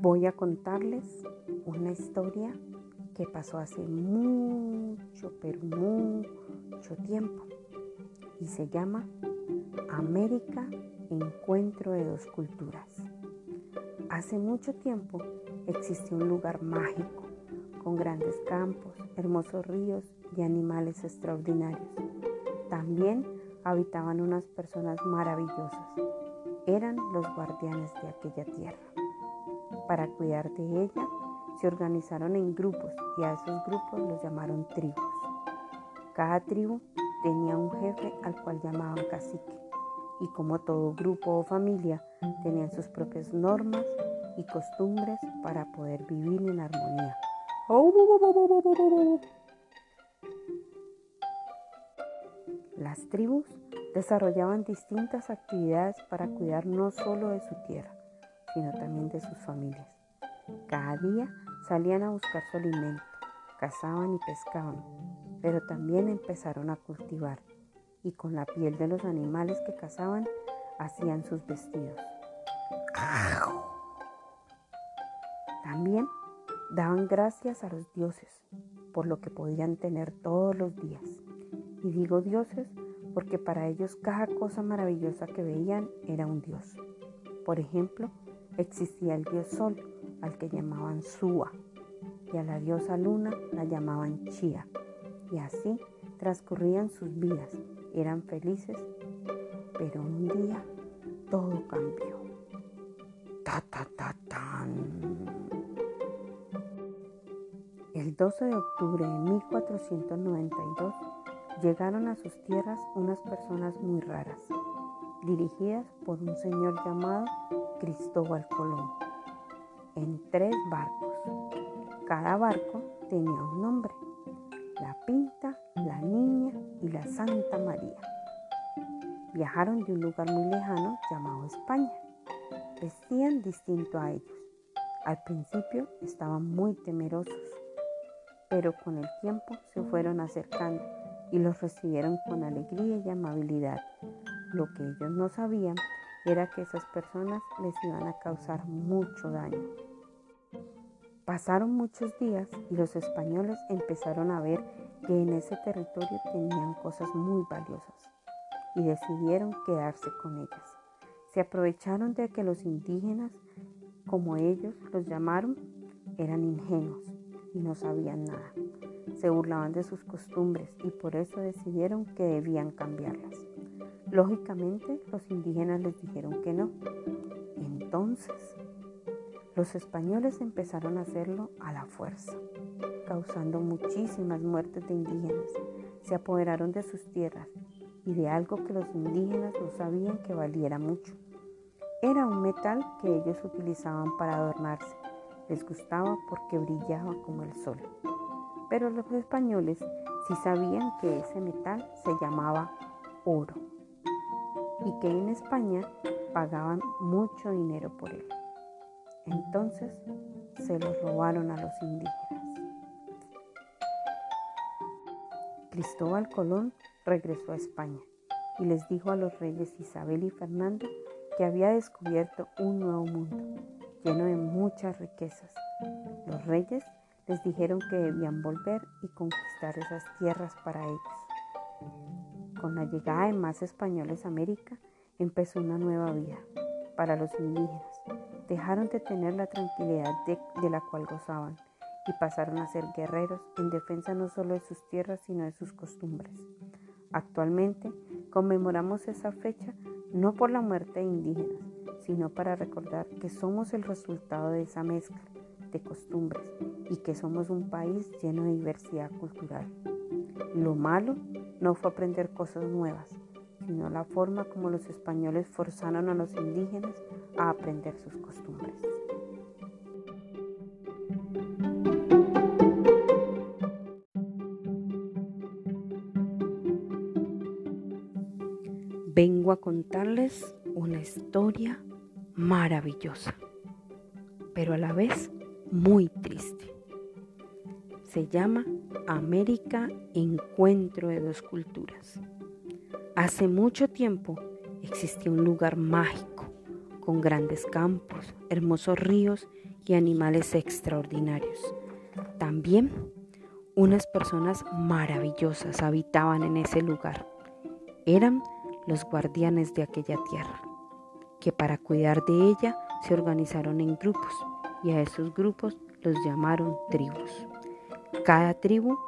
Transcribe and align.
Voy 0.00 0.24
a 0.24 0.32
contarles 0.32 1.04
una 1.66 1.90
historia 1.90 2.50
que 3.14 3.26
pasó 3.26 3.58
hace 3.58 3.82
mucho, 3.82 5.34
pero 5.42 5.60
mucho 5.62 6.96
tiempo 7.04 7.44
y 8.40 8.46
se 8.46 8.66
llama 8.68 9.06
América, 9.90 10.66
encuentro 11.10 11.92
de 11.92 12.06
dos 12.06 12.26
culturas. 12.28 12.88
Hace 14.08 14.38
mucho 14.38 14.72
tiempo 14.72 15.18
existió 15.66 16.16
un 16.16 16.30
lugar 16.30 16.62
mágico 16.62 17.24
con 17.84 17.96
grandes 17.96 18.40
campos, 18.48 18.94
hermosos 19.16 19.66
ríos 19.66 20.14
y 20.34 20.40
animales 20.40 21.04
extraordinarios. 21.04 21.90
También 22.70 23.26
habitaban 23.64 24.22
unas 24.22 24.44
personas 24.44 24.96
maravillosas. 25.04 25.88
Eran 26.66 26.96
los 27.12 27.26
guardianes 27.34 27.92
de 28.00 28.08
aquella 28.08 28.46
tierra. 28.46 28.89
Para 29.90 30.06
cuidar 30.06 30.48
de 30.52 30.84
ella, 30.84 31.08
se 31.60 31.66
organizaron 31.66 32.36
en 32.36 32.54
grupos 32.54 32.92
y 33.18 33.24
a 33.24 33.32
esos 33.32 33.60
grupos 33.66 33.98
los 33.98 34.22
llamaron 34.22 34.64
tribus. 34.68 34.94
Cada 36.14 36.38
tribu 36.38 36.80
tenía 37.24 37.56
un 37.56 37.72
jefe 37.72 38.14
al 38.22 38.40
cual 38.40 38.60
llamaban 38.62 39.04
cacique 39.10 39.58
y 40.20 40.28
como 40.28 40.60
todo 40.60 40.94
grupo 40.94 41.38
o 41.38 41.42
familia 41.42 42.04
tenían 42.44 42.70
sus 42.70 42.86
propias 42.86 43.34
normas 43.34 43.84
y 44.36 44.44
costumbres 44.44 45.18
para 45.42 45.64
poder 45.72 46.04
vivir 46.04 46.40
en 46.48 46.60
armonía. 46.60 47.16
Las 52.76 53.08
tribus 53.08 53.44
desarrollaban 53.92 54.62
distintas 54.62 55.30
actividades 55.30 55.96
para 56.08 56.28
cuidar 56.28 56.64
no 56.64 56.92
solo 56.92 57.30
de 57.30 57.40
su 57.40 57.56
tierra, 57.66 57.99
sino 58.54 58.72
también 58.72 59.08
de 59.08 59.20
sus 59.20 59.38
familias. 59.38 59.88
Cada 60.66 60.96
día 60.96 61.28
salían 61.68 62.02
a 62.02 62.10
buscar 62.10 62.42
su 62.50 62.56
alimento, 62.56 63.02
cazaban 63.58 64.14
y 64.14 64.18
pescaban, 64.26 64.82
pero 65.42 65.64
también 65.66 66.08
empezaron 66.08 66.70
a 66.70 66.76
cultivar 66.76 67.40
y 68.02 68.12
con 68.12 68.34
la 68.34 68.46
piel 68.46 68.76
de 68.78 68.88
los 68.88 69.04
animales 69.04 69.60
que 69.66 69.74
cazaban 69.74 70.26
hacían 70.78 71.24
sus 71.24 71.46
vestidos. 71.46 71.98
También 75.62 76.06
daban 76.74 77.06
gracias 77.06 77.62
a 77.64 77.68
los 77.68 77.92
dioses 77.94 78.42
por 78.92 79.06
lo 79.06 79.20
que 79.20 79.30
podían 79.30 79.76
tener 79.76 80.10
todos 80.10 80.56
los 80.56 80.74
días. 80.76 81.02
Y 81.82 81.90
digo 81.90 82.20
dioses 82.20 82.68
porque 83.14 83.38
para 83.38 83.68
ellos 83.68 83.96
cada 83.96 84.26
cosa 84.26 84.62
maravillosa 84.62 85.26
que 85.26 85.42
veían 85.42 85.88
era 86.06 86.26
un 86.26 86.40
dios. 86.40 86.76
Por 87.44 87.58
ejemplo, 87.58 88.10
existía 88.60 89.14
el 89.14 89.24
dios 89.24 89.48
Sol, 89.48 89.76
al 90.20 90.36
que 90.38 90.48
llamaban 90.48 91.02
Sua, 91.02 91.50
y 92.32 92.36
a 92.36 92.42
la 92.42 92.60
diosa 92.60 92.96
Luna 92.96 93.30
la 93.52 93.64
llamaban 93.64 94.24
Chía. 94.26 94.66
Y 95.32 95.38
así 95.38 95.78
transcurrían 96.18 96.90
sus 96.90 97.18
vidas, 97.18 97.50
eran 97.94 98.22
felices, 98.22 98.76
pero 99.78 100.02
un 100.02 100.28
día 100.28 100.64
todo 101.30 101.66
cambió. 101.68 102.20
Ta 103.44 103.62
ta 103.70 103.88
ta 103.96 104.14
tan. 104.28 105.26
El 107.94 108.14
12 108.14 108.44
de 108.44 108.54
octubre 108.54 109.04
de 109.04 109.18
1492 109.18 110.94
llegaron 111.62 112.08
a 112.08 112.16
sus 112.16 112.36
tierras 112.44 112.80
unas 112.94 113.20
personas 113.20 113.74
muy 113.80 114.00
raras, 114.00 114.40
dirigidas 115.22 115.86
por 116.04 116.20
un 116.22 116.36
señor 116.36 116.74
llamado 116.84 117.24
Cristóbal 117.80 118.46
Colón, 118.48 118.90
en 119.96 120.20
tres 120.30 120.54
barcos. 120.70 121.14
Cada 122.06 122.36
barco 122.36 122.82
tenía 123.08 123.32
un 123.32 123.62
nombre, 123.62 123.92
la 124.80 124.94
Pinta, 125.06 125.58
la 125.76 125.98
Niña 126.02 126.52
y 126.82 126.88
la 126.88 127.06
Santa 127.06 127.56
María. 127.56 127.96
Viajaron 129.32 129.80
de 129.80 129.92
un 129.92 130.00
lugar 130.00 130.30
muy 130.30 130.44
lejano 130.44 130.98
llamado 131.10 131.46
España. 131.46 131.90
Vestían 132.82 133.40
distinto 133.40 133.98
a 133.98 134.10
ellos. 134.10 134.38
Al 135.06 135.22
principio 135.22 135.88
estaban 136.02 136.46
muy 136.50 136.74
temerosos, 136.84 137.34
pero 138.50 138.74
con 138.84 138.98
el 138.98 139.06
tiempo 139.22 139.56
se 139.72 139.82
fueron 139.84 140.20
acercando 140.20 140.82
y 141.32 141.38
los 141.38 141.58
recibieron 141.62 142.18
con 142.28 142.44
alegría 142.44 142.98
y 142.98 143.08
amabilidad. 143.08 143.80
Lo 144.52 144.66
que 144.74 144.82
ellos 144.82 145.10
no 145.12 145.30
sabían 145.30 145.76
era 146.24 146.50
que 146.50 146.62
esas 146.62 146.84
personas 146.86 147.42
les 147.62 147.74
iban 147.84 148.06
a 148.06 148.18
causar 148.18 148.64
mucho 148.66 149.30
daño. 149.30 149.70
Pasaron 151.24 151.72
muchos 151.72 152.12
días 152.18 152.48
y 152.70 152.74
los 152.74 152.96
españoles 152.96 153.58
empezaron 153.68 154.30
a 154.30 154.40
ver 154.40 154.60
que 155.06 155.12
en 155.12 155.32
ese 155.32 155.56
territorio 155.64 156.20
tenían 156.32 156.74
cosas 156.74 157.08
muy 157.14 157.44
valiosas 157.48 158.10
y 158.74 158.82
decidieron 158.82 159.54
quedarse 159.64 160.10
con 160.22 160.38
ellas. 160.38 160.76
Se 161.32 161.40
aprovecharon 161.40 162.14
de 162.14 162.28
que 162.28 162.42
los 162.42 162.64
indígenas, 162.64 163.30
como 164.06 164.36
ellos 164.36 164.74
los 164.92 165.06
llamaron, 165.06 165.56
eran 166.18 166.44
ingenuos 166.44 167.12
y 167.54 167.60
no 167.60 167.74
sabían 167.74 168.24
nada. 168.24 168.52
Se 169.14 169.30
burlaban 169.30 169.72
de 169.72 169.84
sus 169.84 170.04
costumbres 170.04 170.68
y 170.84 170.90
por 170.90 171.16
eso 171.16 171.40
decidieron 171.40 172.04
que 172.04 172.24
debían 172.24 172.72
cambiarlas. 172.72 173.34
Lógicamente 174.12 175.00
los 175.12 175.30
indígenas 175.30 175.80
les 175.80 175.96
dijeron 176.02 176.42
que 176.42 176.52
no. 176.52 176.70
Entonces, 177.56 178.56
los 179.54 179.76
españoles 179.76 180.40
empezaron 180.40 180.98
a 180.98 181.02
hacerlo 181.02 181.50
a 181.60 181.72
la 181.72 181.84
fuerza, 181.86 182.32
causando 183.06 183.60
muchísimas 183.60 184.42
muertes 184.42 184.86
de 184.88 184.94
indígenas. 184.94 185.46
Se 186.02 186.16
apoderaron 186.16 186.72
de 186.72 186.82
sus 186.82 187.08
tierras 187.12 187.46
y 188.04 188.14
de 188.14 188.28
algo 188.28 188.56
que 188.64 188.72
los 188.72 188.92
indígenas 188.96 189.54
no 189.60 189.70
sabían 189.70 190.18
que 190.24 190.34
valiera 190.34 190.80
mucho. 190.80 191.14
Era 192.02 192.26
un 192.26 192.42
metal 192.42 192.84
que 193.00 193.14
ellos 193.14 193.38
utilizaban 193.44 194.16
para 194.16 194.34
adornarse. 194.34 194.96
Les 195.48 195.64
gustaba 195.64 196.18
porque 196.28 196.58
brillaba 196.58 197.14
como 197.22 197.44
el 197.44 197.54
sol. 197.54 197.78
Pero 198.68 198.90
los 198.90 199.08
españoles 199.12 199.78
sí 200.26 200.34
sabían 200.42 200.90
que 201.00 201.18
ese 201.18 201.40
metal 201.40 201.88
se 202.02 202.10
llamaba 202.20 202.72
oro 203.24 203.69
y 204.84 204.98
que 205.00 205.08
en 205.08 205.28
España 205.28 205.82
pagaban 206.32 206.80
mucho 207.00 207.50
dinero 207.50 207.96
por 207.96 208.10
él. 208.10 208.26
Entonces 209.26 209.92
se 210.58 210.78
los 210.78 211.00
robaron 211.02 211.50
a 211.50 211.60
los 211.60 211.72
indígenas. 211.82 212.40
Cristóbal 215.70 216.28
Colón 216.28 216.72
regresó 217.04 217.52
a 217.52 217.56
España 217.56 218.00
y 218.58 218.64
les 218.64 218.86
dijo 218.88 219.10
a 219.10 219.16
los 219.16 219.38
reyes 219.38 219.74
Isabel 219.78 220.24
y 220.24 220.30
Fernando 220.30 220.86
que 221.36 221.44
había 221.44 221.70
descubierto 221.70 222.48
un 222.58 222.80
nuevo 222.80 223.06
mundo 223.06 223.36
lleno 224.04 224.24
de 224.24 224.36
muchas 224.36 224.98
riquezas. 224.98 225.54
Los 226.26 226.44
reyes 226.46 226.84
les 227.26 227.42
dijeron 227.44 227.80
que 227.88 227.96
debían 227.96 228.42
volver 228.42 228.82
y 229.02 229.08
conquistar 229.08 229.78
esas 229.78 230.04
tierras 230.18 230.54
para 230.64 230.82
ellos. 230.84 231.29
Con 232.60 232.74
la 232.74 232.84
llegada 232.84 233.26
de 233.26 233.32
más 233.32 233.62
españoles 233.62 234.26
a 234.26 234.28
América, 234.28 234.76
empezó 235.18 235.60
una 235.60 235.78
nueva 235.78 236.12
vida 236.12 236.36
para 236.94 237.16
los 237.16 237.30
indígenas. 237.40 238.02
Dejaron 238.48 238.88
de 238.88 239.00
tener 239.00 239.34
la 239.34 239.46
tranquilidad 239.46 240.12
de, 240.26 240.68
la 240.68 240.82
cual 240.90 241.06
gozaban 241.06 241.56
y 242.06 242.12
pasaron 242.20 242.58
a 242.58 242.66
ser 242.66 242.84
guerreros 242.94 243.40
en 243.56 243.70
defensa 243.70 244.12
no 244.12 244.28
solo 244.28 244.52
de 244.52 244.60
sus 244.60 244.86
tierras, 244.90 245.20
sino 245.20 245.44
de 245.44 245.52
sus 245.52 245.72
costumbres. 245.72 246.34
Actualmente 247.12 247.90
conmemoramos 248.30 249.08
esa 249.08 249.32
fecha 249.32 249.72
no 250.12 250.34
por 250.34 250.50
la 250.50 250.60
muerte 250.60 251.00
de 251.00 251.06
indígenas, 251.06 251.64
sino 252.00 252.28
para 252.28 252.56
recordar 252.56 253.06
que 253.06 253.30
somos 253.30 253.72
el 253.72 253.84
resultado 253.84 254.50
de 254.50 254.62
esa 254.62 254.82
mezcla 254.82 255.20
de 255.72 255.80
costumbres 255.80 256.42
y 256.90 256.98
que 256.98 257.14
somos 257.14 257.48
un 257.48 257.70
país 257.70 258.10
lleno 258.20 258.44
de 258.44 258.52
diversidad 258.52 259.10
cultural. 259.12 259.66
Lo 260.54 260.74
malo 260.74 261.16
no 261.60 261.74
fue 261.74 261.90
aprender 261.90 262.30
cosas 262.30 262.64
nuevas, 262.64 263.08
sino 263.66 263.90
la 263.90 264.04
forma 264.04 264.44
como 264.44 264.70
los 264.70 264.88
españoles 264.88 265.46
forzaron 265.46 266.08
a 266.08 266.14
los 266.14 266.34
indígenas 266.34 266.96
a 267.36 267.50
aprender 267.50 267.94
sus 267.96 268.16
costumbres. 268.16 268.74
Vengo 279.12 279.52
a 279.52 279.60
contarles 279.60 280.56
una 280.74 281.00
historia 281.00 281.78
maravillosa, 282.34 283.34
pero 284.54 284.72
a 284.72 284.78
la 284.78 284.94
vez 284.94 285.30
muy 285.70 286.08
triste. 286.08 286.79
Se 288.10 288.26
llama 288.26 288.66
América 289.06 289.88
Encuentro 290.14 291.06
de 291.06 291.20
dos 291.20 291.42
Culturas. 291.42 292.18
Hace 293.14 293.46
mucho 293.46 293.86
tiempo 293.86 294.34
existía 294.82 295.30
un 295.30 295.44
lugar 295.44 295.76
mágico, 295.76 296.46
con 296.98 297.20
grandes 297.20 297.64
campos, 297.66 298.34
hermosos 298.48 298.98
ríos 298.98 299.46
y 299.86 299.94
animales 299.94 300.56
extraordinarios. 300.56 301.56
También 302.38 302.90
unas 303.76 304.08
personas 304.08 304.64
maravillosas 304.76 305.80
habitaban 305.80 306.42
en 306.42 306.56
ese 306.56 306.82
lugar. 306.82 307.28
Eran 308.06 308.42
los 308.88 309.04
guardianes 309.04 309.72
de 309.74 309.84
aquella 309.84 310.16
tierra, 310.28 310.60
que 311.38 311.52
para 311.52 311.78
cuidar 311.78 312.24
de 312.24 312.48
ella 312.48 312.76
se 313.06 313.14
organizaron 313.14 313.80
en 313.80 313.94
grupos 313.94 314.34
y 314.82 314.90
a 314.90 315.00
esos 315.00 315.32
grupos 315.32 315.78
los 316.02 316.16
llamaron 316.24 316.74
tribus. 316.90 317.46
Cada 318.24 318.54
tribu 318.54 318.98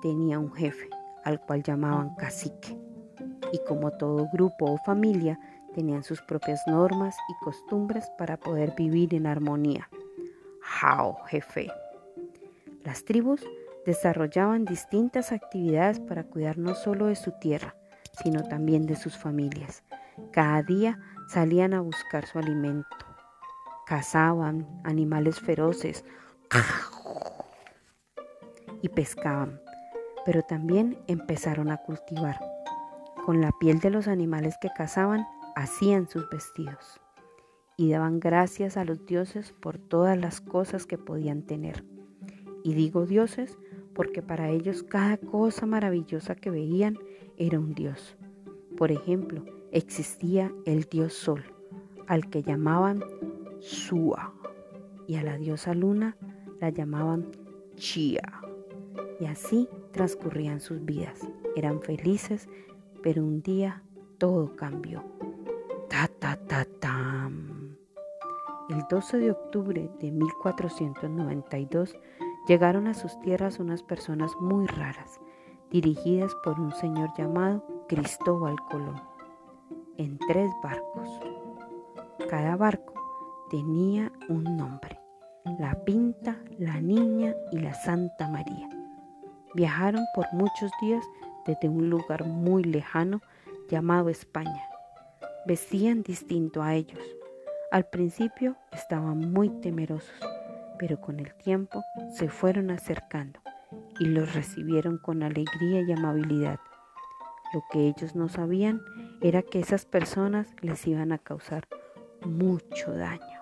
tenía 0.00 0.38
un 0.38 0.52
jefe, 0.52 0.88
al 1.24 1.40
cual 1.40 1.62
llamaban 1.62 2.14
cacique, 2.16 2.78
y 3.52 3.58
como 3.66 3.90
todo 3.92 4.28
grupo 4.32 4.70
o 4.70 4.78
familia, 4.78 5.38
tenían 5.74 6.02
sus 6.02 6.22
propias 6.22 6.62
normas 6.66 7.16
y 7.28 7.44
costumbres 7.44 8.10
para 8.18 8.36
poder 8.36 8.74
vivir 8.76 9.14
en 9.14 9.26
armonía. 9.26 9.88
Jao, 10.60 11.16
jefe. 11.26 11.70
Las 12.84 13.04
tribus 13.04 13.44
desarrollaban 13.84 14.64
distintas 14.64 15.32
actividades 15.32 16.00
para 16.00 16.24
cuidar 16.24 16.58
no 16.58 16.74
solo 16.74 17.06
de 17.06 17.16
su 17.16 17.32
tierra, 17.32 17.74
sino 18.22 18.42
también 18.42 18.86
de 18.86 18.96
sus 18.96 19.16
familias. 19.16 19.82
Cada 20.30 20.62
día 20.62 20.98
salían 21.28 21.74
a 21.74 21.80
buscar 21.80 22.26
su 22.26 22.38
alimento, 22.38 22.96
cazaban 23.86 24.66
animales 24.84 25.40
feroces 25.40 26.04
y 28.82 28.88
pescaban, 28.88 29.60
pero 30.26 30.42
también 30.42 30.98
empezaron 31.06 31.70
a 31.70 31.78
cultivar. 31.78 32.38
Con 33.24 33.40
la 33.40 33.52
piel 33.60 33.78
de 33.78 33.90
los 33.90 34.08
animales 34.08 34.56
que 34.60 34.68
cazaban, 34.76 35.26
hacían 35.54 36.08
sus 36.08 36.28
vestidos 36.28 37.00
y 37.76 37.90
daban 37.90 38.20
gracias 38.20 38.76
a 38.76 38.84
los 38.84 39.06
dioses 39.06 39.52
por 39.52 39.78
todas 39.78 40.18
las 40.18 40.40
cosas 40.40 40.86
que 40.86 40.98
podían 40.98 41.42
tener. 41.42 41.84
Y 42.64 42.74
digo 42.74 43.06
dioses 43.06 43.56
porque 43.94 44.22
para 44.22 44.50
ellos 44.50 44.82
cada 44.82 45.16
cosa 45.16 45.66
maravillosa 45.66 46.34
que 46.34 46.50
veían 46.50 46.98
era 47.36 47.58
un 47.58 47.74
dios. 47.74 48.16
Por 48.76 48.90
ejemplo, 48.90 49.44
existía 49.70 50.52
el 50.64 50.84
dios 50.84 51.12
Sol, 51.12 51.44
al 52.06 52.28
que 52.30 52.42
llamaban 52.42 53.04
Sua, 53.60 54.32
y 55.06 55.16
a 55.16 55.22
la 55.22 55.36
diosa 55.36 55.74
Luna 55.74 56.16
la 56.60 56.70
llamaban 56.70 57.30
Chia. 57.76 58.41
Y 59.20 59.26
así 59.26 59.68
transcurrían 59.92 60.60
sus 60.60 60.84
vidas. 60.84 61.20
Eran 61.56 61.80
felices, 61.80 62.48
pero 63.02 63.22
un 63.22 63.42
día 63.42 63.82
todo 64.18 64.54
cambió. 64.56 65.02
Ta 65.88 66.08
ta 66.18 66.36
ta 66.36 66.64
tam. 66.80 67.76
El 68.68 68.84
12 68.88 69.18
de 69.18 69.30
octubre 69.32 69.90
de 70.00 70.10
1492 70.10 71.96
llegaron 72.46 72.86
a 72.86 72.94
sus 72.94 73.18
tierras 73.20 73.58
unas 73.58 73.82
personas 73.82 74.32
muy 74.40 74.66
raras, 74.66 75.20
dirigidas 75.70 76.34
por 76.44 76.58
un 76.58 76.72
señor 76.72 77.10
llamado 77.16 77.64
Cristóbal 77.88 78.56
Colón, 78.70 79.02
en 79.98 80.18
tres 80.28 80.50
barcos. 80.62 81.08
Cada 82.30 82.56
barco 82.56 82.94
tenía 83.50 84.10
un 84.28 84.44
nombre, 84.56 84.98
la 85.58 85.74
Pinta, 85.84 86.38
la 86.58 86.80
Niña 86.80 87.34
y 87.50 87.58
la 87.58 87.74
Santa 87.74 88.28
María. 88.28 88.68
Viajaron 89.54 90.04
por 90.14 90.26
muchos 90.32 90.70
días 90.80 91.04
desde 91.46 91.68
un 91.68 91.90
lugar 91.90 92.24
muy 92.24 92.64
lejano 92.64 93.20
llamado 93.68 94.08
España. 94.08 94.62
Vestían 95.46 96.02
distinto 96.02 96.62
a 96.62 96.74
ellos. 96.74 97.02
Al 97.70 97.84
principio 97.86 98.56
estaban 98.72 99.32
muy 99.32 99.50
temerosos, 99.60 100.20
pero 100.78 101.00
con 101.00 101.20
el 101.20 101.34
tiempo 101.34 101.82
se 102.14 102.28
fueron 102.28 102.70
acercando 102.70 103.40
y 103.98 104.06
los 104.06 104.34
recibieron 104.34 104.98
con 104.98 105.22
alegría 105.22 105.82
y 105.82 105.92
amabilidad. 105.92 106.58
Lo 107.52 107.62
que 107.70 107.88
ellos 107.88 108.14
no 108.14 108.28
sabían 108.28 108.80
era 109.20 109.42
que 109.42 109.60
esas 109.60 109.84
personas 109.84 110.48
les 110.62 110.86
iban 110.86 111.12
a 111.12 111.18
causar 111.18 111.68
mucho 112.24 112.92
daño. 112.92 113.40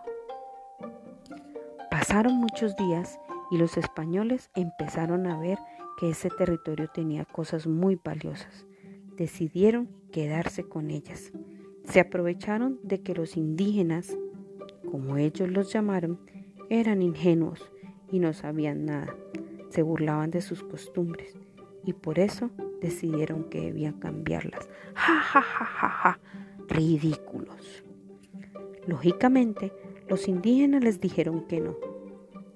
Pasaron 1.90 2.34
muchos 2.34 2.74
días 2.76 3.20
y 3.50 3.58
los 3.58 3.76
españoles 3.76 4.50
empezaron 4.54 5.26
a 5.26 5.38
ver 5.38 5.58
que 6.00 6.08
ese 6.08 6.30
territorio 6.30 6.88
tenía 6.88 7.26
cosas 7.26 7.66
muy 7.66 8.00
valiosas. 8.02 8.66
Decidieron 9.16 9.90
quedarse 10.10 10.64
con 10.64 10.90
ellas. 10.90 11.30
Se 11.84 12.00
aprovecharon 12.00 12.80
de 12.82 13.02
que 13.02 13.14
los 13.14 13.36
indígenas, 13.36 14.16
como 14.90 15.18
ellos 15.18 15.50
los 15.50 15.70
llamaron, 15.70 16.18
eran 16.70 17.02
ingenuos 17.02 17.70
y 18.10 18.18
no 18.18 18.32
sabían 18.32 18.86
nada. 18.86 19.14
Se 19.68 19.82
burlaban 19.82 20.30
de 20.30 20.40
sus 20.40 20.62
costumbres 20.62 21.36
y 21.84 21.92
por 21.92 22.18
eso 22.18 22.50
decidieron 22.80 23.44
que 23.44 23.60
debían 23.60 24.00
cambiarlas. 24.00 24.70
Ja, 24.94 25.20
ja, 25.20 25.42
ja, 25.42 25.64
ja, 25.66 25.88
ja. 25.88 26.20
Ridículos. 26.66 27.84
Lógicamente, 28.86 29.70
los 30.08 30.28
indígenas 30.28 30.82
les 30.82 30.98
dijeron 30.98 31.46
que 31.46 31.60
no. 31.60 31.76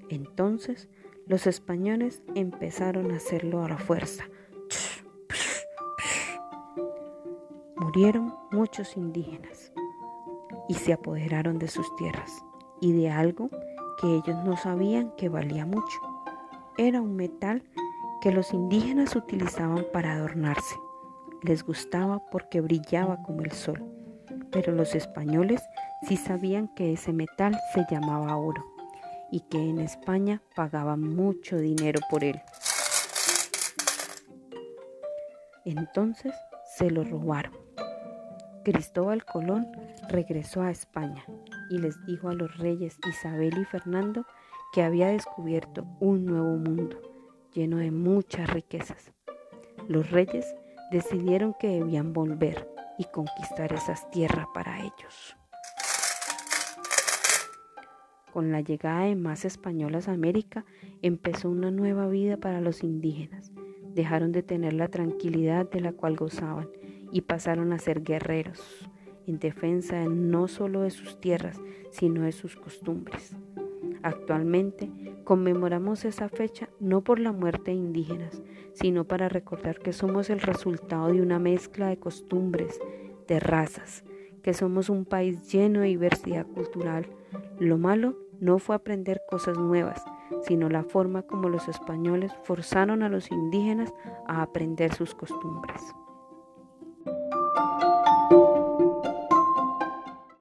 Entonces, 0.08 0.88
los 1.26 1.46
españoles 1.46 2.22
empezaron 2.34 3.10
a 3.10 3.16
hacerlo 3.16 3.64
a 3.64 3.68
la 3.68 3.78
fuerza. 3.78 4.24
Murieron 7.76 8.34
muchos 8.50 8.96
indígenas 8.96 9.72
y 10.68 10.74
se 10.74 10.92
apoderaron 10.92 11.58
de 11.58 11.68
sus 11.68 11.94
tierras 11.96 12.44
y 12.80 12.92
de 12.92 13.10
algo 13.10 13.48
que 14.00 14.16
ellos 14.16 14.44
no 14.44 14.56
sabían 14.56 15.12
que 15.16 15.28
valía 15.28 15.64
mucho. 15.64 15.98
Era 16.76 17.00
un 17.00 17.16
metal 17.16 17.62
que 18.20 18.32
los 18.32 18.52
indígenas 18.52 19.16
utilizaban 19.16 19.86
para 19.92 20.14
adornarse. 20.14 20.74
Les 21.42 21.62
gustaba 21.62 22.22
porque 22.30 22.60
brillaba 22.60 23.22
como 23.22 23.42
el 23.42 23.52
sol, 23.52 23.82
pero 24.50 24.72
los 24.72 24.94
españoles 24.94 25.62
sí 26.06 26.16
sabían 26.16 26.68
que 26.74 26.92
ese 26.92 27.12
metal 27.12 27.56
se 27.74 27.84
llamaba 27.90 28.36
oro 28.36 28.73
y 29.30 29.40
que 29.40 29.58
en 29.58 29.80
España 29.80 30.42
pagaban 30.54 31.00
mucho 31.00 31.56
dinero 31.58 32.00
por 32.10 32.24
él. 32.24 32.40
Entonces 35.64 36.34
se 36.76 36.90
lo 36.90 37.04
robaron. 37.04 37.54
Cristóbal 38.64 39.24
Colón 39.24 39.66
regresó 40.08 40.62
a 40.62 40.70
España 40.70 41.24
y 41.70 41.78
les 41.78 41.94
dijo 42.06 42.28
a 42.28 42.34
los 42.34 42.56
reyes 42.58 42.98
Isabel 43.08 43.58
y 43.58 43.64
Fernando 43.64 44.26
que 44.72 44.82
había 44.82 45.08
descubierto 45.08 45.86
un 46.00 46.24
nuevo 46.24 46.56
mundo 46.56 47.00
lleno 47.52 47.76
de 47.76 47.90
muchas 47.90 48.50
riquezas. 48.50 49.12
Los 49.86 50.10
reyes 50.10 50.54
decidieron 50.90 51.54
que 51.54 51.68
debían 51.68 52.12
volver 52.12 52.68
y 52.98 53.04
conquistar 53.04 53.72
esas 53.72 54.10
tierras 54.10 54.46
para 54.52 54.80
ellos. 54.80 55.36
Con 58.34 58.50
la 58.50 58.62
llegada 58.62 59.04
de 59.04 59.14
más 59.14 59.44
españolas 59.44 60.08
a 60.08 60.12
América, 60.12 60.64
empezó 61.02 61.48
una 61.48 61.70
nueva 61.70 62.08
vida 62.08 62.36
para 62.36 62.60
los 62.60 62.82
indígenas. 62.82 63.52
Dejaron 63.94 64.32
de 64.32 64.42
tener 64.42 64.72
la 64.72 64.88
tranquilidad 64.88 65.70
de 65.70 65.80
la 65.80 65.92
cual 65.92 66.16
gozaban 66.16 66.66
y 67.12 67.20
pasaron 67.20 67.72
a 67.72 67.78
ser 67.78 68.02
guerreros 68.02 68.90
en 69.28 69.38
defensa 69.38 70.06
no 70.06 70.48
solo 70.48 70.80
de 70.80 70.90
sus 70.90 71.20
tierras, 71.20 71.60
sino 71.92 72.22
de 72.22 72.32
sus 72.32 72.56
costumbres. 72.56 73.36
Actualmente 74.02 74.90
conmemoramos 75.22 76.04
esa 76.04 76.28
fecha 76.28 76.68
no 76.80 77.04
por 77.04 77.20
la 77.20 77.30
muerte 77.30 77.70
de 77.70 77.76
indígenas, 77.76 78.42
sino 78.72 79.04
para 79.04 79.28
recordar 79.28 79.78
que 79.78 79.92
somos 79.92 80.28
el 80.28 80.40
resultado 80.40 81.12
de 81.12 81.22
una 81.22 81.38
mezcla 81.38 81.86
de 81.86 81.98
costumbres, 81.98 82.80
de 83.28 83.38
razas, 83.38 84.02
que 84.42 84.54
somos 84.54 84.90
un 84.90 85.04
país 85.04 85.52
lleno 85.52 85.82
de 85.82 85.86
diversidad 85.86 86.48
cultural. 86.48 87.06
Lo 87.60 87.78
malo 87.78 88.23
no 88.40 88.58
fue 88.58 88.76
aprender 88.76 89.20
cosas 89.28 89.58
nuevas, 89.58 90.02
sino 90.46 90.68
la 90.68 90.84
forma 90.84 91.22
como 91.22 91.48
los 91.48 91.68
españoles 91.68 92.32
forzaron 92.42 93.02
a 93.02 93.08
los 93.08 93.30
indígenas 93.30 93.92
a 94.26 94.42
aprender 94.42 94.94
sus 94.94 95.14
costumbres. 95.14 95.94